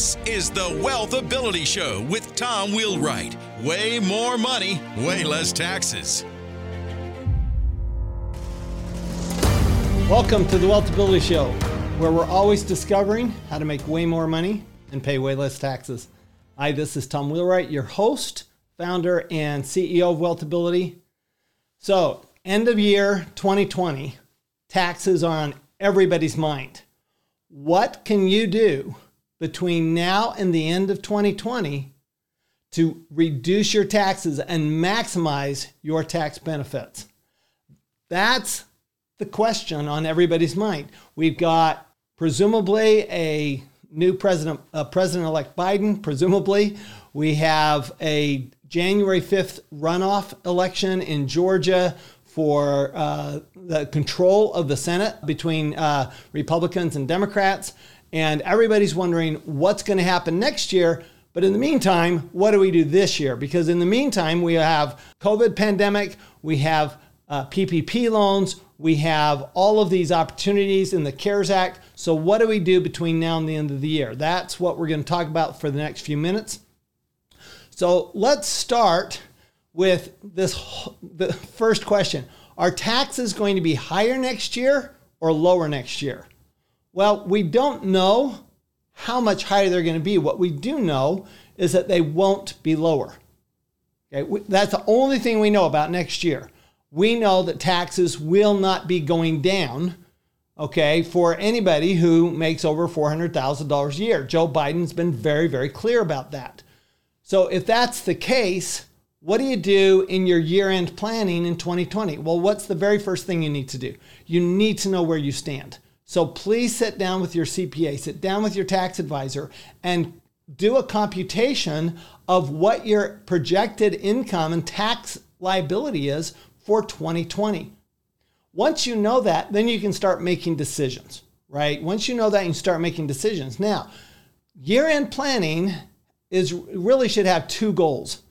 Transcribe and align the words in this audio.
This 0.00 0.16
is 0.24 0.48
the 0.48 0.80
Wealth 0.82 1.12
Ability 1.12 1.66
Show 1.66 2.00
with 2.08 2.34
Tom 2.34 2.72
Wheelwright. 2.72 3.36
Way 3.62 3.98
more 3.98 4.38
money, 4.38 4.80
way 4.96 5.24
less 5.24 5.52
taxes. 5.52 6.24
Welcome 10.08 10.48
to 10.48 10.56
the 10.56 10.66
Wealth 10.66 10.90
Ability 10.90 11.20
Show, 11.20 11.52
where 11.98 12.10
we're 12.10 12.24
always 12.24 12.62
discovering 12.62 13.34
how 13.50 13.58
to 13.58 13.66
make 13.66 13.86
way 13.86 14.06
more 14.06 14.26
money 14.26 14.64
and 14.90 15.02
pay 15.02 15.18
way 15.18 15.34
less 15.34 15.58
taxes. 15.58 16.08
Hi, 16.56 16.72
this 16.72 16.96
is 16.96 17.06
Tom 17.06 17.28
Wheelwright, 17.28 17.70
your 17.70 17.82
host, 17.82 18.44
founder, 18.78 19.26
and 19.30 19.62
CEO 19.64 20.12
of 20.12 20.18
Wealth 20.18 20.40
Ability. 20.40 21.02
So, 21.76 22.24
end 22.42 22.68
of 22.68 22.78
year 22.78 23.26
2020, 23.34 24.16
taxes 24.66 25.22
are 25.22 25.36
on 25.36 25.54
everybody's 25.78 26.38
mind. 26.38 26.84
What 27.50 28.02
can 28.06 28.28
you 28.28 28.46
do 28.46 28.94
between 29.40 29.94
now 29.94 30.34
and 30.38 30.54
the 30.54 30.68
end 30.68 30.90
of 30.90 31.02
2020 31.02 31.92
to 32.72 33.04
reduce 33.10 33.74
your 33.74 33.84
taxes 33.84 34.38
and 34.38 34.70
maximize 34.70 35.68
your 35.82 36.04
tax 36.04 36.38
benefits? 36.38 37.08
That's 38.08 38.64
the 39.18 39.26
question 39.26 39.88
on 39.88 40.06
everybody's 40.06 40.54
mind. 40.54 40.90
We've 41.16 41.36
got 41.36 41.86
presumably 42.16 43.08
a 43.10 43.62
new 43.90 44.14
president, 44.14 44.60
uh, 44.72 44.84
President-elect 44.84 45.56
Biden. 45.56 46.02
Presumably, 46.02 46.76
we 47.12 47.34
have 47.36 47.92
a 48.00 48.46
January 48.68 49.20
5th 49.20 49.60
runoff 49.74 50.34
election 50.46 51.02
in 51.02 51.26
Georgia 51.26 51.96
for 52.24 52.92
uh, 52.94 53.40
the 53.56 53.86
control 53.86 54.54
of 54.54 54.68
the 54.68 54.76
Senate 54.76 55.16
between 55.26 55.74
uh, 55.74 56.12
Republicans 56.32 56.94
and 56.94 57.08
Democrats. 57.08 57.72
And 58.12 58.40
everybody's 58.42 58.94
wondering 58.94 59.36
what's 59.44 59.82
going 59.82 59.98
to 59.98 60.04
happen 60.04 60.38
next 60.38 60.72
year. 60.72 61.02
But 61.32 61.44
in 61.44 61.52
the 61.52 61.58
meantime, 61.58 62.28
what 62.32 62.50
do 62.50 62.58
we 62.58 62.70
do 62.70 62.84
this 62.84 63.20
year? 63.20 63.36
Because 63.36 63.68
in 63.68 63.78
the 63.78 63.86
meantime, 63.86 64.42
we 64.42 64.54
have 64.54 65.00
COVID 65.20 65.54
pandemic, 65.54 66.16
we 66.42 66.58
have 66.58 66.98
uh, 67.28 67.46
PPP 67.46 68.10
loans, 68.10 68.60
we 68.78 68.96
have 68.96 69.50
all 69.54 69.80
of 69.80 69.90
these 69.90 70.10
opportunities 70.10 70.92
in 70.92 71.04
the 71.04 71.12
CARES 71.12 71.50
Act. 71.50 71.80
So 71.94 72.14
what 72.14 72.38
do 72.38 72.48
we 72.48 72.58
do 72.58 72.80
between 72.80 73.20
now 73.20 73.38
and 73.38 73.48
the 73.48 73.54
end 73.54 73.70
of 73.70 73.80
the 73.80 73.88
year? 73.88 74.16
That's 74.16 74.58
what 74.58 74.78
we're 74.78 74.88
going 74.88 75.04
to 75.04 75.08
talk 75.08 75.26
about 75.26 75.60
for 75.60 75.70
the 75.70 75.78
next 75.78 76.00
few 76.00 76.16
minutes. 76.16 76.60
So 77.68 78.10
let's 78.14 78.48
start 78.48 79.20
with 79.72 80.12
this 80.22 80.54
the 81.02 81.32
first 81.32 81.86
question. 81.86 82.24
Are 82.58 82.70
taxes 82.70 83.32
going 83.32 83.54
to 83.56 83.62
be 83.62 83.74
higher 83.74 84.18
next 84.18 84.56
year 84.56 84.94
or 85.20 85.32
lower 85.32 85.68
next 85.68 86.02
year? 86.02 86.26
Well, 86.92 87.24
we 87.26 87.42
don't 87.42 87.84
know 87.84 88.40
how 88.92 89.20
much 89.20 89.44
higher 89.44 89.68
they're 89.68 89.82
going 89.82 89.94
to 89.94 90.00
be. 90.00 90.18
What 90.18 90.38
we 90.38 90.50
do 90.50 90.80
know 90.80 91.26
is 91.56 91.72
that 91.72 91.88
they 91.88 92.00
won't 92.00 92.60
be 92.62 92.76
lower. 92.76 93.14
Okay, 94.12 94.44
that's 94.48 94.72
the 94.72 94.84
only 94.86 95.18
thing 95.18 95.38
we 95.38 95.50
know 95.50 95.66
about 95.66 95.90
next 95.90 96.24
year. 96.24 96.50
We 96.90 97.18
know 97.18 97.42
that 97.44 97.60
taxes 97.60 98.18
will 98.18 98.54
not 98.54 98.88
be 98.88 98.98
going 98.98 99.40
down, 99.40 99.94
okay, 100.58 101.02
for 101.02 101.36
anybody 101.38 101.94
who 101.94 102.30
makes 102.30 102.64
over 102.64 102.88
$400,000 102.88 103.90
a 103.90 104.02
year. 104.02 104.24
Joe 104.24 104.48
Biden's 104.48 104.92
been 104.92 105.12
very, 105.12 105.46
very 105.46 105.68
clear 105.68 106.00
about 106.00 106.32
that. 106.32 106.64
So 107.22 107.46
if 107.46 107.64
that's 107.64 108.00
the 108.00 108.16
case, 108.16 108.86
what 109.20 109.38
do 109.38 109.44
you 109.44 109.56
do 109.56 110.04
in 110.08 110.26
your 110.26 110.40
year 110.40 110.70
end 110.70 110.96
planning 110.96 111.46
in 111.46 111.56
2020? 111.56 112.18
Well, 112.18 112.40
what's 112.40 112.66
the 112.66 112.74
very 112.74 112.98
first 112.98 113.26
thing 113.26 113.42
you 113.42 113.50
need 113.50 113.68
to 113.68 113.78
do? 113.78 113.94
You 114.26 114.40
need 114.40 114.78
to 114.78 114.88
know 114.88 115.02
where 115.02 115.18
you 115.18 115.30
stand. 115.30 115.78
So 116.10 116.26
please 116.26 116.74
sit 116.74 116.98
down 116.98 117.20
with 117.20 117.36
your 117.36 117.44
CPA, 117.44 117.96
sit 117.96 118.20
down 118.20 118.42
with 118.42 118.56
your 118.56 118.64
tax 118.64 118.98
advisor, 118.98 119.48
and 119.84 120.20
do 120.56 120.76
a 120.76 120.82
computation 120.82 122.00
of 122.26 122.50
what 122.50 122.84
your 122.84 123.20
projected 123.26 123.94
income 123.94 124.52
and 124.52 124.66
tax 124.66 125.20
liability 125.38 126.08
is 126.08 126.34
for 126.66 126.82
2020. 126.82 127.72
Once 128.52 128.88
you 128.88 128.96
know 128.96 129.20
that, 129.20 129.52
then 129.52 129.68
you 129.68 129.78
can 129.78 129.92
start 129.92 130.20
making 130.20 130.56
decisions, 130.56 131.22
right? 131.48 131.80
Once 131.80 132.08
you 132.08 132.16
know 132.16 132.28
that, 132.28 132.44
you 132.44 132.54
start 132.54 132.80
making 132.80 133.06
decisions. 133.06 133.60
Now, 133.60 133.88
year 134.60 134.88
end 134.88 135.12
planning 135.12 135.72
is 136.28 136.52
really 136.52 137.08
should 137.08 137.26
have 137.26 137.46
two 137.46 137.72
goals. 137.72 138.22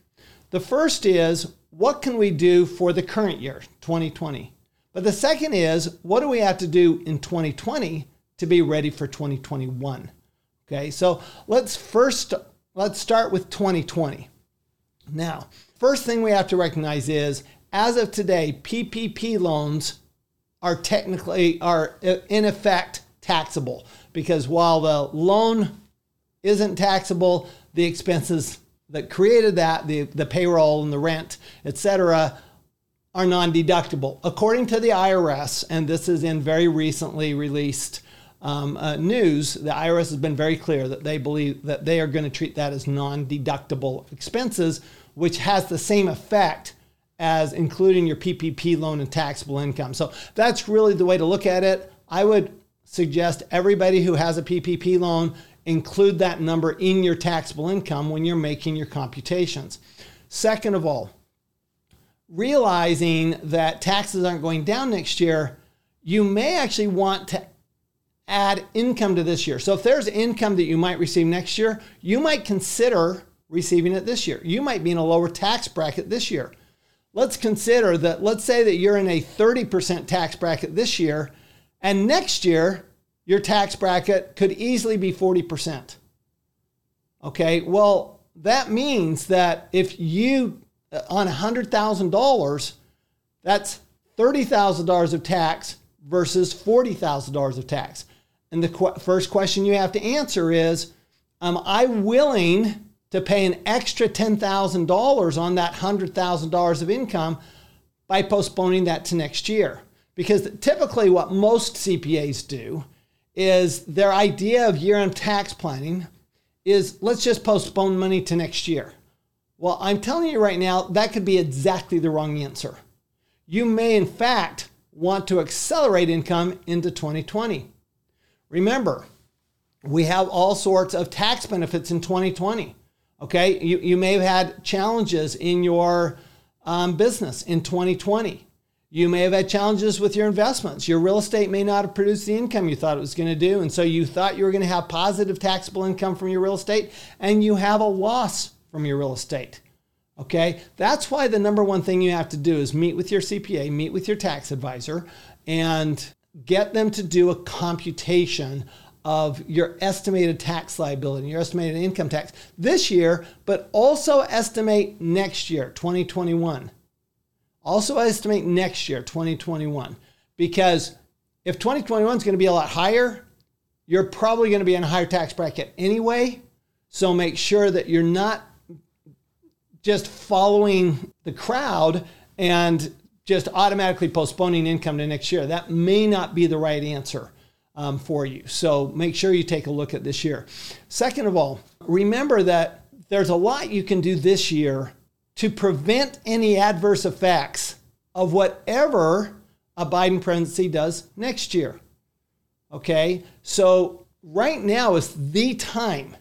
The 0.49 0.59
first 0.59 1.05
is 1.05 1.53
what 1.69 2.01
can 2.01 2.17
we 2.17 2.29
do 2.29 2.65
for 2.65 2.91
the 2.91 3.03
current 3.03 3.39
year, 3.39 3.61
2020? 3.79 4.53
But 4.99 5.05
the 5.05 5.13
second 5.13 5.53
is, 5.53 5.95
what 6.01 6.19
do 6.19 6.27
we 6.27 6.39
have 6.39 6.57
to 6.57 6.67
do 6.67 7.01
in 7.05 7.19
2020 7.19 8.05
to 8.35 8.45
be 8.45 8.61
ready 8.61 8.89
for 8.89 9.07
2021? 9.07 10.11
Okay, 10.67 10.91
so 10.91 11.23
let's 11.47 11.77
first 11.77 12.33
let's 12.73 12.99
start 12.99 13.31
with 13.31 13.49
2020. 13.49 14.27
Now, 15.09 15.47
first 15.79 16.05
thing 16.05 16.21
we 16.21 16.31
have 16.31 16.47
to 16.47 16.57
recognize 16.57 17.07
is 17.07 17.45
as 17.71 17.95
of 17.95 18.11
today, 18.11 18.59
PPP 18.61 19.39
loans 19.39 20.01
are 20.61 20.75
technically 20.75 21.61
are 21.61 21.95
uh, 22.03 22.17
in 22.27 22.43
effect 22.43 23.03
taxable 23.21 23.87
because 24.11 24.49
while 24.49 24.81
the 24.81 25.03
loan 25.17 25.79
isn't 26.43 26.75
taxable, 26.75 27.49
the 27.73 27.85
expenses 27.85 28.59
that 28.89 29.09
created 29.09 29.55
that, 29.55 29.87
the, 29.87 30.01
the 30.01 30.25
payroll 30.25 30.83
and 30.83 30.91
the 30.91 30.99
rent, 30.99 31.37
etc., 31.63 32.37
are 33.15 33.25
non 33.25 33.51
deductible. 33.51 34.19
According 34.23 34.67
to 34.67 34.79
the 34.79 34.89
IRS, 34.89 35.65
and 35.69 35.87
this 35.87 36.07
is 36.07 36.23
in 36.23 36.41
very 36.41 36.67
recently 36.67 37.33
released 37.33 38.01
um, 38.41 38.77
uh, 38.77 38.95
news, 38.95 39.55
the 39.55 39.71
IRS 39.71 40.09
has 40.09 40.17
been 40.17 40.35
very 40.35 40.55
clear 40.55 40.87
that 40.87 41.03
they 41.03 41.17
believe 41.17 41.63
that 41.63 41.85
they 41.85 41.99
are 41.99 42.07
going 42.07 42.23
to 42.23 42.29
treat 42.29 42.55
that 42.55 42.71
as 42.71 42.87
non 42.87 43.25
deductible 43.25 44.11
expenses, 44.11 44.81
which 45.15 45.37
has 45.37 45.67
the 45.67 45.77
same 45.77 46.07
effect 46.07 46.75
as 47.17 47.51
including 47.51 48.07
your 48.07 48.15
PPP 48.15 48.79
loan 48.79 49.01
and 49.01 49.11
taxable 49.11 49.59
income. 49.59 49.93
So 49.93 50.13
that's 50.35 50.69
really 50.69 50.93
the 50.93 51.05
way 51.05 51.17
to 51.17 51.25
look 51.25 51.45
at 51.45 51.63
it. 51.63 51.91
I 52.07 52.23
would 52.23 52.53
suggest 52.85 53.43
everybody 53.51 54.03
who 54.03 54.13
has 54.13 54.37
a 54.37 54.43
PPP 54.43 54.99
loan 54.99 55.35
include 55.65 56.19
that 56.19 56.39
number 56.39 56.71
in 56.71 57.03
your 57.03 57.15
taxable 57.15 57.69
income 57.69 58.09
when 58.09 58.23
you're 58.23 58.37
making 58.37 58.75
your 58.75 58.85
computations. 58.85 59.79
Second 60.29 60.75
of 60.75 60.85
all, 60.85 61.11
realizing 62.29 63.39
that 63.43 63.81
taxes 63.81 64.23
aren't 64.23 64.41
going 64.41 64.63
down 64.63 64.91
next 64.91 65.19
year, 65.19 65.57
you 66.03 66.23
may 66.23 66.57
actually 66.57 66.87
want 66.87 67.27
to 67.29 67.45
add 68.27 68.63
income 68.73 69.15
to 69.15 69.23
this 69.23 69.47
year. 69.47 69.59
So 69.59 69.73
if 69.73 69.83
there's 69.83 70.07
income 70.07 70.55
that 70.57 70.63
you 70.63 70.77
might 70.77 70.99
receive 70.99 71.25
next 71.25 71.57
year, 71.57 71.81
you 72.01 72.19
might 72.19 72.45
consider 72.45 73.23
receiving 73.49 73.93
it 73.93 74.05
this 74.05 74.27
year. 74.27 74.39
You 74.43 74.61
might 74.61 74.83
be 74.83 74.91
in 74.91 74.97
a 74.97 75.03
lower 75.03 75.27
tax 75.27 75.67
bracket 75.67 76.09
this 76.09 76.29
year. 76.29 76.53
Let's 77.13 77.37
consider 77.37 77.97
that, 77.97 78.21
let's 78.21 78.43
say 78.43 78.63
that 78.63 78.75
you're 78.75 78.97
in 78.97 79.07
a 79.07 79.21
30% 79.21 80.05
tax 80.05 80.35
bracket 80.35 80.75
this 80.75 80.99
year, 80.99 81.31
and 81.81 82.05
next 82.05 82.45
year, 82.45 82.85
your 83.25 83.39
tax 83.39 83.75
bracket 83.75 84.35
could 84.35 84.51
easily 84.51 84.97
be 84.97 85.11
40%. 85.11 85.95
Okay, 87.23 87.61
well, 87.61 88.21
that 88.35 88.69
means 88.69 89.27
that 89.27 89.69
if 89.71 89.99
you 89.99 90.61
Uh, 90.91 91.01
on 91.09 91.27
$100,000, 91.27 92.73
that's 93.43 93.79
$30,000 94.17 95.13
of 95.13 95.23
tax 95.23 95.77
versus 96.07 96.53
$40,000 96.53 97.57
of 97.57 97.67
tax. 97.67 98.05
And 98.51 98.63
the 98.63 98.69
qu- 98.69 98.95
first 98.99 99.29
question 99.29 99.65
you 99.65 99.75
have 99.75 99.91
to 99.93 100.03
answer 100.03 100.51
is 100.51 100.93
Am 101.41 101.57
I 101.57 101.85
willing 101.85 102.85
to 103.11 103.21
pay 103.21 103.45
an 103.45 103.61
extra 103.65 104.09
$10,000 104.09 105.37
on 105.37 105.55
that 105.55 105.73
$100,000 105.73 106.81
of 106.81 106.89
income 106.89 107.37
by 108.07 108.21
postponing 108.21 108.83
that 108.85 109.05
to 109.05 109.15
next 109.15 109.47
year? 109.47 109.81
Because 110.15 110.49
typically, 110.59 111.09
what 111.09 111.31
most 111.31 111.75
CPAs 111.75 112.45
do 112.45 112.83
is 113.35 113.85
their 113.85 114.11
idea 114.11 114.67
of 114.67 114.75
year 114.75 114.97
end 114.97 115.15
tax 115.15 115.53
planning 115.53 116.07
is 116.65 116.97
let's 117.01 117.23
just 117.23 117.45
postpone 117.45 117.97
money 117.97 118.21
to 118.23 118.35
next 118.35 118.67
year. 118.67 118.93
Well, 119.61 119.77
I'm 119.81 119.99
telling 119.99 120.29
you 120.29 120.39
right 120.39 120.57
now, 120.57 120.83
that 120.83 121.11
could 121.11 121.25
be 121.25 121.37
exactly 121.37 121.99
the 121.99 122.09
wrong 122.09 122.41
answer. 122.41 122.77
You 123.45 123.65
may, 123.65 123.97
in 123.97 124.05
fact, 124.05 124.69
want 124.93 125.27
to 125.27 125.41
accelerate 125.41 126.09
income 126.09 126.57
into 126.65 126.89
2020. 126.89 127.69
Remember, 128.47 129.05
we 129.83 130.05
have 130.05 130.29
all 130.29 130.55
sorts 130.55 130.93
of 130.93 131.09
tax 131.09 131.45
benefits 131.45 131.91
in 131.91 131.99
2020. 131.99 132.73
Okay, 133.21 133.61
you, 133.61 133.79
you 133.79 133.97
may 133.97 134.13
have 134.13 134.21
had 134.21 134.63
challenges 134.63 135.35
in 135.35 135.61
your 135.61 136.17
um, 136.65 136.95
business 136.95 137.41
in 137.41 137.61
2020. 137.61 138.47
You 138.89 139.09
may 139.09 139.23
have 139.23 139.33
had 139.33 139.49
challenges 139.49 139.99
with 139.99 140.15
your 140.15 140.27
investments. 140.27 140.87
Your 140.87 140.99
real 140.99 141.17
estate 141.17 141.49
may 141.49 141.65
not 141.65 141.83
have 141.83 141.93
produced 141.93 142.25
the 142.25 142.37
income 142.37 142.69
you 142.69 142.77
thought 142.77 142.95
it 142.95 143.01
was 143.01 143.13
going 143.13 143.27
to 143.27 143.35
do. 143.35 143.59
And 143.59 143.71
so 143.71 143.81
you 143.81 144.05
thought 144.05 144.37
you 144.37 144.45
were 144.45 144.51
going 144.51 144.61
to 144.61 144.67
have 144.67 144.87
positive 144.87 145.37
taxable 145.37 145.83
income 145.83 146.15
from 146.15 146.29
your 146.29 146.39
real 146.39 146.55
estate, 146.55 146.93
and 147.19 147.43
you 147.43 147.55
have 147.55 147.81
a 147.81 147.85
loss 147.85 148.53
from 148.71 148.85
your 148.85 148.97
real 148.97 149.13
estate. 149.13 149.61
Okay, 150.17 150.61
that's 150.75 151.09
why 151.09 151.27
the 151.27 151.39
number 151.39 151.63
one 151.63 151.81
thing 151.81 152.01
you 152.01 152.11
have 152.11 152.29
to 152.29 152.37
do 152.37 152.57
is 152.57 152.73
meet 152.73 152.95
with 152.95 153.11
your 153.11 153.21
CPA, 153.21 153.71
meet 153.71 153.93
with 153.93 154.07
your 154.07 154.17
tax 154.17 154.51
advisor, 154.51 155.05
and 155.47 156.13
get 156.45 156.73
them 156.73 156.91
to 156.91 157.03
do 157.03 157.29
a 157.29 157.43
computation 157.43 158.65
of 159.05 159.49
your 159.49 159.77
estimated 159.79 160.39
tax 160.39 160.77
liability, 160.77 161.29
your 161.29 161.39
estimated 161.39 161.81
income 161.81 162.09
tax 162.09 162.33
this 162.57 162.91
year, 162.91 163.25
but 163.45 163.69
also 163.71 164.19
estimate 164.21 164.99
next 164.99 165.49
year, 165.49 165.69
2021. 165.69 166.69
Also 167.63 167.97
estimate 167.97 168.45
next 168.45 168.89
year, 168.89 169.01
2021. 169.01 169.95
Because 170.35 170.95
if 171.45 171.59
2021 171.59 172.17
is 172.17 172.23
going 172.23 172.33
to 172.33 172.37
be 172.37 172.45
a 172.45 172.51
lot 172.51 172.69
higher, 172.69 173.25
you're 173.85 174.05
probably 174.05 174.49
going 174.49 174.59
to 174.59 174.65
be 174.65 174.75
in 174.75 174.83
a 174.83 174.87
higher 174.87 175.05
tax 175.05 175.33
bracket 175.33 175.73
anyway. 175.77 176.41
So 176.89 177.13
make 177.13 177.37
sure 177.37 177.71
that 177.71 177.87
you're 177.87 178.03
not 178.03 178.43
just 179.81 180.07
following 180.07 181.11
the 181.23 181.31
crowd 181.31 182.05
and 182.37 182.93
just 183.25 183.47
automatically 183.53 184.09
postponing 184.09 184.65
income 184.65 184.97
to 184.97 185.05
next 185.05 185.31
year. 185.31 185.45
That 185.45 185.69
may 185.69 186.07
not 186.07 186.33
be 186.33 186.47
the 186.47 186.57
right 186.57 186.83
answer 186.83 187.31
um, 187.75 187.99
for 187.99 188.25
you. 188.25 188.43
So 188.47 188.87
make 188.95 189.15
sure 189.15 189.33
you 189.33 189.43
take 189.43 189.67
a 189.67 189.71
look 189.71 189.93
at 189.93 190.03
this 190.03 190.23
year. 190.23 190.45
Second 190.87 191.27
of 191.27 191.37
all, 191.37 191.59
remember 191.81 192.43
that 192.43 192.85
there's 193.09 193.29
a 193.29 193.35
lot 193.35 193.69
you 193.69 193.83
can 193.83 194.01
do 194.01 194.15
this 194.15 194.51
year 194.51 194.93
to 195.35 195.49
prevent 195.49 196.19
any 196.25 196.57
adverse 196.57 197.05
effects 197.05 197.75
of 198.13 198.33
whatever 198.33 199.35
a 199.77 199.85
Biden 199.85 200.21
presidency 200.21 200.67
does 200.67 201.07
next 201.15 201.53
year. 201.53 201.79
Okay, 202.71 203.23
so 203.41 204.05
right 204.21 204.61
now 204.61 204.95
is 204.95 205.31
the 205.31 205.55
time 205.55 206.15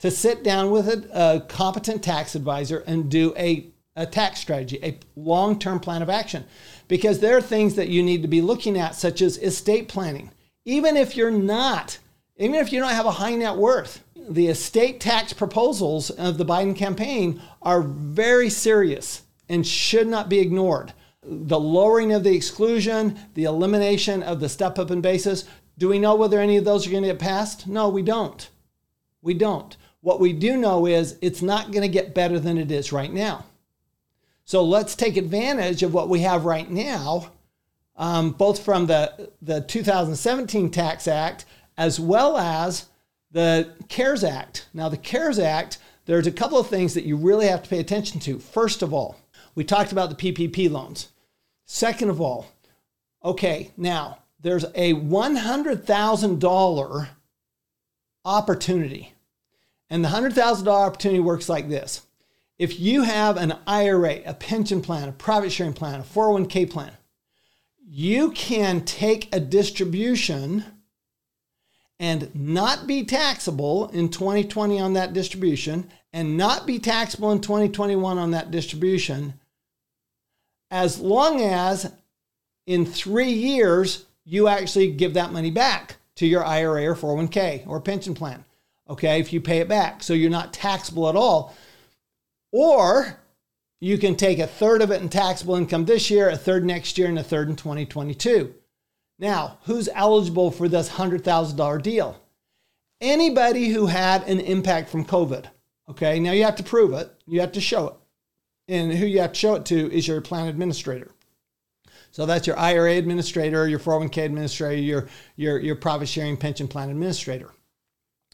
to 0.00 0.10
sit 0.10 0.42
down 0.42 0.70
with 0.70 0.88
a, 0.88 1.08
a 1.12 1.40
competent 1.40 2.02
tax 2.02 2.34
advisor 2.34 2.78
and 2.86 3.10
do 3.10 3.32
a, 3.36 3.66
a 3.96 4.06
tax 4.06 4.40
strategy, 4.40 4.78
a 4.82 4.98
long 5.16 5.58
term 5.58 5.80
plan 5.80 6.02
of 6.02 6.10
action, 6.10 6.44
because 6.88 7.20
there 7.20 7.36
are 7.36 7.42
things 7.42 7.76
that 7.76 7.88
you 7.88 8.02
need 8.02 8.22
to 8.22 8.28
be 8.28 8.40
looking 8.40 8.78
at, 8.78 8.94
such 8.94 9.22
as 9.22 9.38
estate 9.38 9.88
planning 9.88 10.30
even 10.64 10.96
if 10.96 11.16
you're 11.16 11.30
not, 11.30 11.98
even 12.36 12.56
if 12.56 12.72
you 12.72 12.80
don't 12.80 12.90
have 12.90 13.06
a 13.06 13.12
high 13.12 13.34
net 13.34 13.56
worth, 13.56 14.04
the 14.14 14.48
estate 14.48 15.00
tax 15.00 15.32
proposals 15.32 16.10
of 16.10 16.38
the 16.38 16.44
Biden 16.44 16.76
campaign 16.76 17.40
are 17.62 17.82
very 17.82 18.50
serious 18.50 19.22
and 19.48 19.66
should 19.66 20.06
not 20.06 20.28
be 20.28 20.38
ignored. 20.38 20.92
The 21.22 21.58
lowering 21.58 22.12
of 22.12 22.24
the 22.24 22.34
exclusion, 22.34 23.18
the 23.34 23.44
elimination 23.44 24.22
of 24.22 24.40
the 24.40 24.48
step 24.48 24.78
up 24.78 24.90
in 24.90 25.00
basis. 25.00 25.44
Do 25.76 25.88
we 25.88 25.98
know 25.98 26.14
whether 26.14 26.38
any 26.38 26.56
of 26.56 26.64
those 26.64 26.86
are 26.86 26.90
going 26.90 27.02
to 27.02 27.08
get 27.08 27.18
passed? 27.18 27.66
No, 27.66 27.88
we 27.88 28.02
don't. 28.02 28.48
We 29.22 29.34
don't. 29.34 29.76
What 30.00 30.20
we 30.20 30.32
do 30.32 30.56
know 30.56 30.86
is 30.86 31.18
it's 31.20 31.42
not 31.42 31.72
going 31.72 31.82
to 31.82 31.88
get 31.88 32.14
better 32.14 32.38
than 32.38 32.58
it 32.58 32.70
is 32.70 32.92
right 32.92 33.12
now. 33.12 33.44
So 34.44 34.64
let's 34.64 34.94
take 34.94 35.16
advantage 35.16 35.82
of 35.82 35.94
what 35.94 36.08
we 36.08 36.20
have 36.20 36.44
right 36.44 36.70
now 36.70 37.30
um, 38.00 38.32
both 38.32 38.64
from 38.64 38.86
the, 38.86 39.30
the 39.42 39.60
2017 39.60 40.70
Tax 40.70 41.06
Act 41.06 41.44
as 41.76 42.00
well 42.00 42.38
as 42.38 42.86
the 43.30 43.74
CARES 43.88 44.24
Act. 44.24 44.66
Now, 44.74 44.88
the 44.88 44.96
CARES 44.96 45.38
Act, 45.38 45.78
there's 46.06 46.26
a 46.26 46.32
couple 46.32 46.58
of 46.58 46.66
things 46.66 46.94
that 46.94 47.04
you 47.04 47.16
really 47.16 47.46
have 47.46 47.62
to 47.62 47.68
pay 47.68 47.78
attention 47.78 48.18
to. 48.20 48.38
First 48.38 48.80
of 48.82 48.94
all, 48.94 49.20
we 49.54 49.64
talked 49.64 49.92
about 49.92 50.08
the 50.10 50.16
PPP 50.16 50.70
loans. 50.70 51.10
Second 51.66 52.08
of 52.08 52.18
all, 52.20 52.46
okay, 53.22 53.70
now 53.76 54.18
there's 54.40 54.64
a 54.74 54.94
$100,000 54.94 57.08
opportunity. 58.24 59.12
And 59.90 60.04
the 60.04 60.08
$100,000 60.08 60.66
opportunity 60.68 61.20
works 61.20 61.48
like 61.48 61.68
this. 61.68 62.02
If 62.58 62.78
you 62.78 63.02
have 63.02 63.36
an 63.36 63.54
IRA, 63.66 64.20
a 64.24 64.34
pension 64.34 64.80
plan, 64.80 65.08
a 65.08 65.12
private 65.12 65.50
sharing 65.50 65.72
plan, 65.72 66.00
a 66.00 66.04
401k 66.04 66.70
plan, 66.70 66.92
you 67.84 68.30
can 68.30 68.84
take 68.84 69.34
a 69.34 69.40
distribution 69.40 70.64
and 71.98 72.32
not 72.34 72.86
be 72.86 73.04
taxable 73.04 73.88
in 73.88 74.08
2020 74.08 74.78
on 74.78 74.92
that 74.92 75.12
distribution 75.12 75.90
and 76.12 76.36
not 76.36 76.66
be 76.66 76.78
taxable 76.78 77.32
in 77.32 77.40
2021 77.40 78.18
on 78.18 78.30
that 78.30 78.50
distribution 78.50 79.34
as 80.70 81.00
long 81.00 81.40
as 81.40 81.92
in 82.66 82.86
three 82.86 83.32
years 83.32 84.06
you 84.24 84.48
actually 84.48 84.92
give 84.92 85.14
that 85.14 85.32
money 85.32 85.50
back 85.50 85.96
to 86.14 86.26
your 86.26 86.44
IRA 86.44 86.86
or 86.86 86.94
401k 86.94 87.66
or 87.66 87.80
pension 87.80 88.14
plan. 88.14 88.44
Okay, 88.90 89.20
if 89.20 89.32
you 89.32 89.40
pay 89.40 89.58
it 89.58 89.68
back. 89.68 90.02
So 90.02 90.12
you're 90.12 90.30
not 90.30 90.52
taxable 90.52 91.08
at 91.08 91.14
all. 91.16 91.56
Or 92.52 93.20
you 93.80 93.96
can 93.96 94.16
take 94.16 94.40
a 94.40 94.46
third 94.48 94.82
of 94.82 94.90
it 94.90 95.00
in 95.00 95.08
taxable 95.08 95.54
income 95.54 95.84
this 95.84 96.10
year, 96.10 96.28
a 96.28 96.36
third 96.36 96.64
next 96.64 96.98
year, 96.98 97.08
and 97.08 97.18
a 97.18 97.22
third 97.22 97.48
in 97.48 97.56
2022. 97.56 98.52
Now, 99.20 99.58
who's 99.62 99.88
eligible 99.94 100.50
for 100.50 100.68
this 100.68 100.90
$100,000 100.90 101.82
deal? 101.82 102.20
Anybody 103.00 103.68
who 103.68 103.86
had 103.86 104.26
an 104.28 104.40
impact 104.40 104.90
from 104.90 105.04
COVID. 105.04 105.46
Okay, 105.88 106.18
now 106.18 106.32
you 106.32 106.44
have 106.44 106.56
to 106.56 106.62
prove 106.62 106.92
it, 106.92 107.12
you 107.26 107.40
have 107.40 107.52
to 107.52 107.60
show 107.60 107.88
it. 107.88 107.94
And 108.68 108.92
who 108.92 109.06
you 109.06 109.20
have 109.20 109.32
to 109.32 109.38
show 109.38 109.54
it 109.54 109.64
to 109.66 109.92
is 109.92 110.06
your 110.06 110.20
plan 110.20 110.48
administrator. 110.48 111.10
So 112.12 112.26
that's 112.26 112.46
your 112.46 112.58
IRA 112.58 112.96
administrator, 112.96 113.68
your 113.68 113.78
401k 113.78 114.24
administrator, 114.24 114.80
your, 114.80 115.08
your, 115.36 115.58
your 115.58 115.76
profit 115.76 116.08
sharing 116.08 116.36
pension 116.36 116.68
plan 116.68 116.90
administrator. 116.90 117.50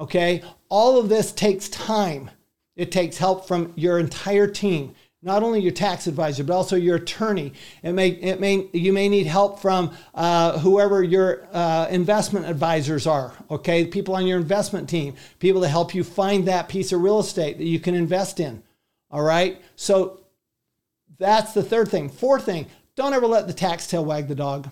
Okay? 0.00 0.42
All 0.68 0.98
of 0.98 1.08
this 1.08 1.30
takes 1.30 1.68
time. 1.68 2.30
It 2.74 2.90
takes 2.90 3.18
help 3.18 3.46
from 3.46 3.72
your 3.76 4.00
entire 4.00 4.48
team 4.48 4.96
not 5.24 5.42
only 5.42 5.58
your 5.58 5.72
tax 5.72 6.06
advisor, 6.06 6.44
but 6.44 6.54
also 6.54 6.76
your 6.76 6.96
attorney. 6.96 7.54
It 7.82 7.92
may, 7.92 8.10
it 8.10 8.40
may, 8.40 8.68
you 8.74 8.92
may 8.92 9.08
need 9.08 9.26
help 9.26 9.58
from 9.58 9.96
uh, 10.14 10.58
whoever 10.58 11.02
your 11.02 11.48
uh, 11.50 11.88
investment 11.90 12.44
advisors 12.44 13.06
are, 13.06 13.32
okay? 13.50 13.86
People 13.86 14.14
on 14.14 14.26
your 14.26 14.38
investment 14.38 14.86
team, 14.86 15.14
people 15.38 15.62
to 15.62 15.68
help 15.68 15.94
you 15.94 16.04
find 16.04 16.46
that 16.46 16.68
piece 16.68 16.92
of 16.92 17.00
real 17.00 17.20
estate 17.20 17.56
that 17.56 17.64
you 17.64 17.80
can 17.80 17.94
invest 17.94 18.38
in, 18.38 18.62
all 19.10 19.22
right? 19.22 19.62
So 19.76 20.20
that's 21.18 21.54
the 21.54 21.62
third 21.62 21.88
thing. 21.88 22.10
Fourth 22.10 22.44
thing, 22.44 22.66
don't 22.94 23.14
ever 23.14 23.26
let 23.26 23.46
the 23.46 23.54
tax 23.54 23.86
tail 23.86 24.04
wag 24.04 24.28
the 24.28 24.34
dog. 24.34 24.70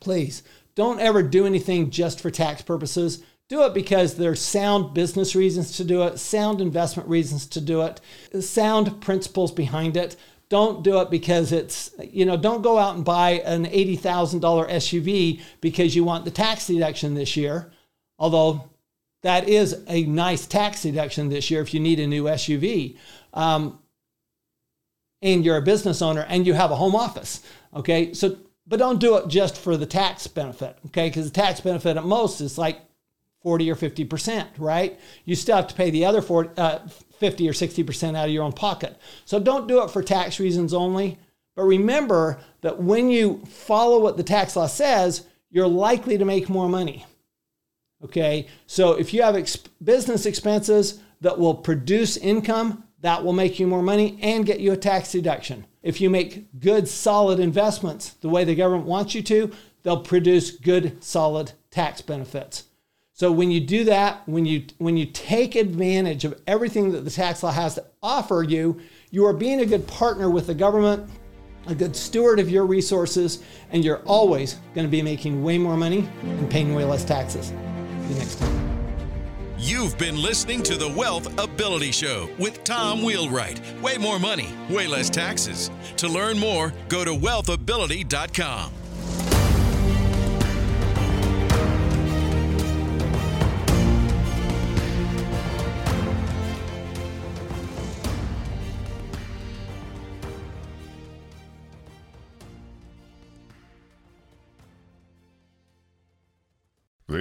Please, 0.00 0.42
don't 0.74 0.98
ever 0.98 1.22
do 1.22 1.46
anything 1.46 1.90
just 1.90 2.20
for 2.20 2.32
tax 2.32 2.62
purposes. 2.62 3.22
Do 3.48 3.64
it 3.64 3.72
because 3.72 4.16
there's 4.16 4.42
sound 4.42 4.92
business 4.92 5.34
reasons 5.34 5.76
to 5.78 5.84
do 5.84 6.02
it, 6.02 6.18
sound 6.18 6.60
investment 6.60 7.08
reasons 7.08 7.46
to 7.46 7.60
do 7.60 7.82
it, 7.82 8.00
sound 8.44 9.00
principles 9.00 9.52
behind 9.52 9.96
it. 9.96 10.16
Don't 10.50 10.84
do 10.84 11.00
it 11.00 11.10
because 11.10 11.52
it's, 11.52 11.90
you 12.10 12.26
know, 12.26 12.36
don't 12.36 12.62
go 12.62 12.78
out 12.78 12.96
and 12.96 13.04
buy 13.04 13.32
an 13.40 13.64
$80,000 13.66 14.40
SUV 14.40 15.40
because 15.60 15.96
you 15.96 16.04
want 16.04 16.24
the 16.24 16.30
tax 16.30 16.66
deduction 16.66 17.14
this 17.14 17.36
year. 17.36 17.72
Although 18.18 18.68
that 19.22 19.48
is 19.48 19.82
a 19.88 20.04
nice 20.04 20.46
tax 20.46 20.82
deduction 20.82 21.28
this 21.28 21.50
year 21.50 21.60
if 21.60 21.72
you 21.74 21.80
need 21.80 22.00
a 22.00 22.06
new 22.06 22.24
SUV. 22.24 22.96
Um, 23.32 23.78
and 25.22 25.44
you're 25.44 25.56
a 25.56 25.62
business 25.62 26.00
owner 26.02 26.24
and 26.28 26.46
you 26.46 26.54
have 26.54 26.70
a 26.70 26.76
home 26.76 26.94
office. 26.94 27.42
Okay. 27.74 28.12
So, 28.12 28.38
but 28.66 28.78
don't 28.78 29.00
do 29.00 29.16
it 29.16 29.28
just 29.28 29.56
for 29.56 29.76
the 29.76 29.86
tax 29.86 30.26
benefit. 30.26 30.78
Okay. 30.86 31.08
Because 31.08 31.30
the 31.30 31.34
tax 31.34 31.60
benefit 31.60 31.96
at 31.96 32.04
most 32.04 32.40
is 32.40 32.58
like 32.58 32.80
40 33.48 33.70
or 33.70 33.76
50%, 33.76 34.46
right? 34.58 35.00
You 35.24 35.34
still 35.34 35.56
have 35.56 35.68
to 35.68 35.74
pay 35.74 35.88
the 35.88 36.04
other 36.04 36.20
40, 36.20 36.50
uh, 36.58 36.80
50 37.18 37.48
or 37.48 37.54
60% 37.54 38.14
out 38.14 38.26
of 38.26 38.30
your 38.30 38.44
own 38.44 38.52
pocket. 38.52 39.00
So 39.24 39.40
don't 39.40 39.66
do 39.66 39.82
it 39.82 39.90
for 39.90 40.02
tax 40.02 40.38
reasons 40.38 40.74
only. 40.74 41.18
But 41.56 41.62
remember 41.62 42.40
that 42.60 42.82
when 42.82 43.08
you 43.08 43.42
follow 43.46 44.00
what 44.00 44.18
the 44.18 44.22
tax 44.22 44.54
law 44.54 44.66
says, 44.66 45.24
you're 45.48 45.66
likely 45.66 46.18
to 46.18 46.26
make 46.26 46.50
more 46.50 46.68
money. 46.68 47.06
Okay, 48.04 48.48
so 48.66 48.92
if 48.92 49.14
you 49.14 49.22
have 49.22 49.34
ex- 49.34 49.56
business 49.82 50.26
expenses 50.26 51.00
that 51.22 51.38
will 51.38 51.54
produce 51.54 52.18
income, 52.18 52.84
that 53.00 53.24
will 53.24 53.32
make 53.32 53.58
you 53.58 53.66
more 53.66 53.82
money 53.82 54.18
and 54.20 54.44
get 54.44 54.60
you 54.60 54.72
a 54.72 54.76
tax 54.76 55.10
deduction. 55.12 55.64
If 55.82 56.02
you 56.02 56.10
make 56.10 56.60
good, 56.60 56.86
solid 56.86 57.40
investments 57.40 58.10
the 58.20 58.28
way 58.28 58.44
the 58.44 58.54
government 58.54 58.84
wants 58.84 59.14
you 59.14 59.22
to, 59.22 59.52
they'll 59.84 60.02
produce 60.02 60.50
good, 60.50 61.02
solid 61.02 61.52
tax 61.70 62.02
benefits. 62.02 62.67
So 63.18 63.32
when 63.32 63.50
you 63.50 63.58
do 63.58 63.82
that, 63.82 64.22
when 64.28 64.46
you 64.46 64.62
when 64.78 64.96
you 64.96 65.04
take 65.06 65.56
advantage 65.56 66.24
of 66.24 66.40
everything 66.46 66.92
that 66.92 67.04
the 67.04 67.10
tax 67.10 67.42
law 67.42 67.50
has 67.50 67.74
to 67.74 67.84
offer 68.00 68.44
you, 68.44 68.80
you 69.10 69.26
are 69.26 69.32
being 69.32 69.60
a 69.60 69.66
good 69.66 69.88
partner 69.88 70.30
with 70.30 70.46
the 70.46 70.54
government, 70.54 71.10
a 71.66 71.74
good 71.74 71.96
steward 71.96 72.38
of 72.38 72.48
your 72.48 72.64
resources, 72.64 73.42
and 73.72 73.84
you're 73.84 74.04
always 74.04 74.60
going 74.72 74.86
to 74.86 74.90
be 74.90 75.02
making 75.02 75.42
way 75.42 75.58
more 75.58 75.76
money 75.76 76.08
and 76.22 76.48
paying 76.48 76.76
way 76.76 76.84
less 76.84 77.04
taxes. 77.04 77.48
See 77.48 78.12
you 78.12 78.18
next 78.20 78.36
time. 78.36 78.78
You've 79.58 79.98
been 79.98 80.22
listening 80.22 80.62
to 80.62 80.76
the 80.76 80.88
Wealth 80.88 81.36
Ability 81.40 81.90
Show 81.90 82.28
with 82.38 82.62
Tom 82.62 83.02
Wheelwright. 83.02 83.60
Way 83.82 83.98
more 83.98 84.20
money, 84.20 84.50
way 84.70 84.86
less 84.86 85.10
taxes. 85.10 85.72
To 85.96 86.06
learn 86.06 86.38
more, 86.38 86.72
go 86.88 87.04
to 87.04 87.10
wealthability.com. 87.10 88.70